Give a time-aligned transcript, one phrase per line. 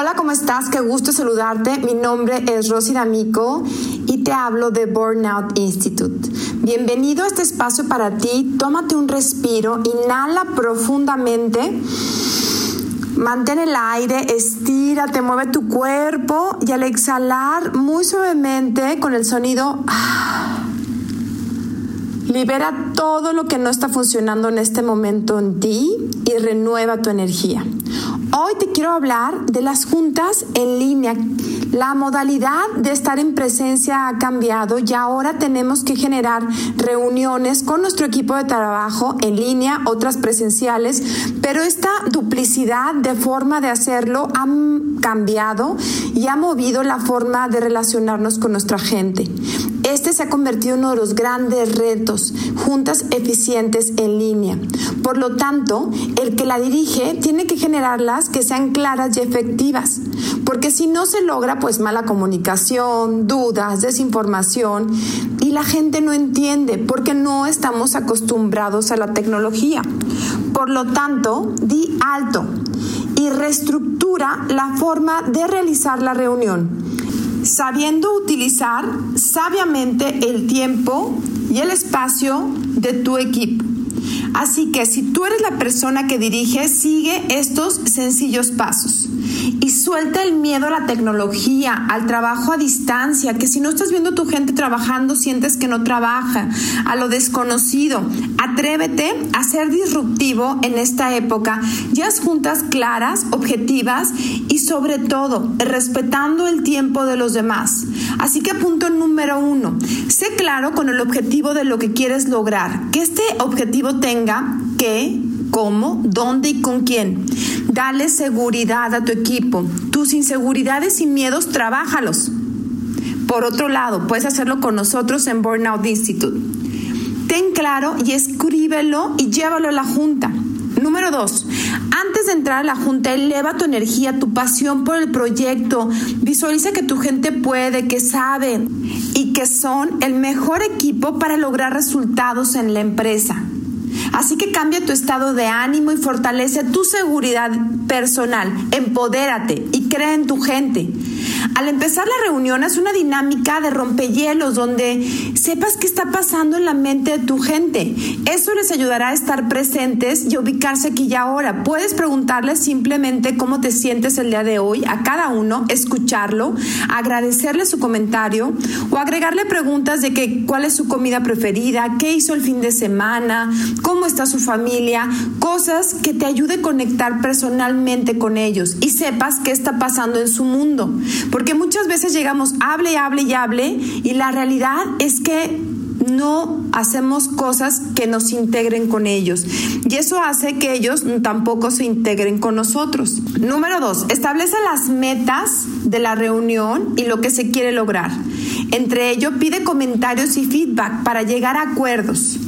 [0.00, 0.68] Hola, ¿cómo estás?
[0.68, 1.78] Qué gusto saludarte.
[1.78, 3.64] Mi nombre es Rosy D'Amico
[4.06, 6.30] y te hablo de Burnout Institute.
[6.62, 8.54] Bienvenido a este espacio para ti.
[8.60, 11.82] Tómate un respiro, inhala profundamente.
[13.16, 19.82] Mantén el aire, estírate, mueve tu cuerpo y al exhalar muy suavemente con el sonido
[19.88, 20.60] ah,
[22.28, 25.90] libera todo lo que no está funcionando en este momento en ti
[26.24, 27.64] y renueva tu energía.
[28.36, 31.14] Hoy te quiero hablar de las juntas en línea.
[31.72, 37.80] La modalidad de estar en presencia ha cambiado y ahora tenemos que generar reuniones con
[37.80, 41.02] nuestro equipo de trabajo en línea, otras presenciales,
[41.40, 44.46] pero esta duplicidad de forma de hacerlo ha
[45.00, 45.76] cambiado
[46.14, 49.24] y ha movido la forma de relacionarnos con nuestra gente.
[49.88, 52.34] Este se ha convertido en uno de los grandes retos,
[52.66, 54.58] juntas eficientes en línea.
[55.02, 60.00] Por lo tanto, el que la dirige tiene que generarlas que sean claras y efectivas,
[60.44, 64.88] porque si no se logra, pues mala comunicación, dudas, desinformación
[65.40, 69.80] y la gente no entiende porque no estamos acostumbrados a la tecnología.
[70.52, 72.44] Por lo tanto, di alto
[73.16, 76.97] y reestructura la forma de realizar la reunión
[77.48, 78.84] sabiendo utilizar
[79.16, 81.18] sabiamente el tiempo
[81.50, 83.57] y el espacio de tu equipo.
[84.34, 89.08] Así que si tú eres la persona que dirige, sigue estos sencillos pasos
[89.60, 93.90] y suelta el miedo a la tecnología, al trabajo a distancia, que si no estás
[93.90, 96.48] viendo a tu gente trabajando, sientes que no trabaja,
[96.84, 98.02] a lo desconocido.
[98.38, 101.60] Atrévete a ser disruptivo en esta época,
[101.92, 104.12] ya juntas claras, objetivas
[104.48, 107.84] y sobre todo respetando el tiempo de los demás.
[108.18, 112.90] Así que punto número uno, sé claro con el objetivo de lo que quieres lograr,
[112.90, 117.26] que este objetivo tenga que cómo, dónde y con quién.
[117.68, 119.64] Dale seguridad a tu equipo.
[119.90, 122.30] Tus inseguridades y miedos, trabájalos.
[123.26, 126.38] Por otro lado, puedes hacerlo con nosotros en Burnout Institute.
[127.28, 130.32] Ten claro y escríbelo y llévalo a la junta.
[130.80, 131.46] Número dos,
[131.90, 135.88] antes de entrar a la junta, eleva tu energía, tu pasión por el proyecto.
[136.16, 138.60] Visualiza que tu gente puede, que sabe
[139.14, 143.42] y que son el mejor equipo para lograr resultados en la empresa.
[144.12, 147.50] Así que cambia tu estado de ánimo y fortalece tu seguridad
[147.86, 148.52] personal.
[148.70, 150.88] Empodérate y cree en tu gente.
[151.54, 156.64] Al empezar la reunión es una dinámica de rompehielos donde sepas qué está pasando en
[156.64, 157.94] la mente de tu gente.
[158.30, 161.64] Eso les ayudará a estar presentes y ubicarse aquí y ahora.
[161.64, 166.54] Puedes preguntarles simplemente cómo te sientes el día de hoy a cada uno, escucharlo,
[166.88, 168.52] agradecerle su comentario
[168.90, 172.72] o agregarle preguntas de que, cuál es su comida preferida, qué hizo el fin de
[172.72, 173.50] semana,
[173.82, 179.40] cómo está su familia, cosas que te ayude a conectar personalmente con ellos y sepas
[179.44, 180.92] qué está pasando en su mundo.
[181.30, 185.60] Porque muchas veces llegamos, hable, hable y hable, y la realidad es que
[186.10, 189.44] no hacemos cosas que nos integren con ellos.
[189.88, 193.20] Y eso hace que ellos tampoco se integren con nosotros.
[193.40, 198.10] Número dos, establece las metas de la reunión y lo que se quiere lograr.
[198.70, 202.38] Entre ello, pide comentarios y feedback para llegar a acuerdos.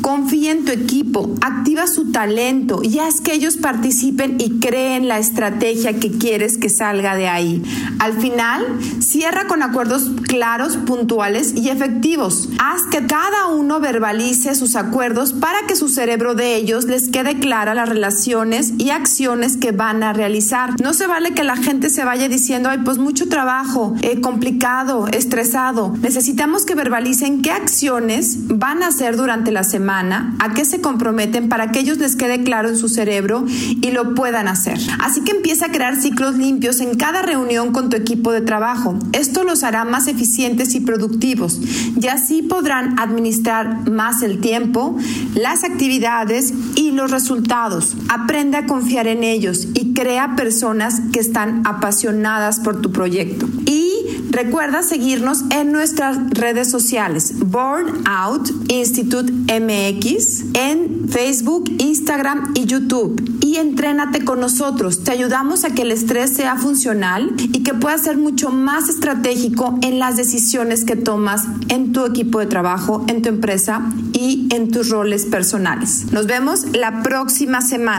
[0.00, 5.18] Confía en tu equipo, activa su talento y haz que ellos participen y creen la
[5.18, 7.62] estrategia que quieres que salga de ahí.
[8.00, 8.66] Al final,
[9.00, 12.48] cierra con acuerdos claros, puntuales y efectivos.
[12.58, 17.38] Haz que cada uno verbalice sus acuerdos para que su cerebro de ellos les quede
[17.38, 20.80] clara las relaciones y acciones que van a realizar.
[20.80, 25.06] No se vale que la gente se vaya diciendo, ay, pues mucho trabajo, eh, complicado,
[25.08, 25.94] estresado.
[26.00, 31.50] Necesitamos que verbalicen qué acciones van a hacer durante la semana a qué se comprometen
[31.50, 34.78] para que ellos les quede claro en su cerebro y lo puedan hacer.
[35.00, 38.98] Así que empieza a crear ciclos limpios en cada reunión con tu equipo de trabajo.
[39.12, 41.60] Esto los hará más eficientes y productivos
[42.00, 44.96] y así podrán administrar más el tiempo,
[45.34, 47.96] las actividades y los resultados.
[48.08, 53.46] Aprende a confiar en ellos y crea personas que están apasionadas por tu proyecto.
[53.66, 53.89] Y
[54.30, 63.38] recuerda seguirnos en nuestras redes sociales, Burnout Institute MX en Facebook, Instagram y YouTube.
[63.42, 65.02] Y entrénate con nosotros.
[65.02, 69.76] Te ayudamos a que el estrés sea funcional y que puedas ser mucho más estratégico
[69.82, 74.70] en las decisiones que tomas en tu equipo de trabajo, en tu empresa y en
[74.70, 76.12] tus roles personales.
[76.12, 77.98] Nos vemos la próxima semana.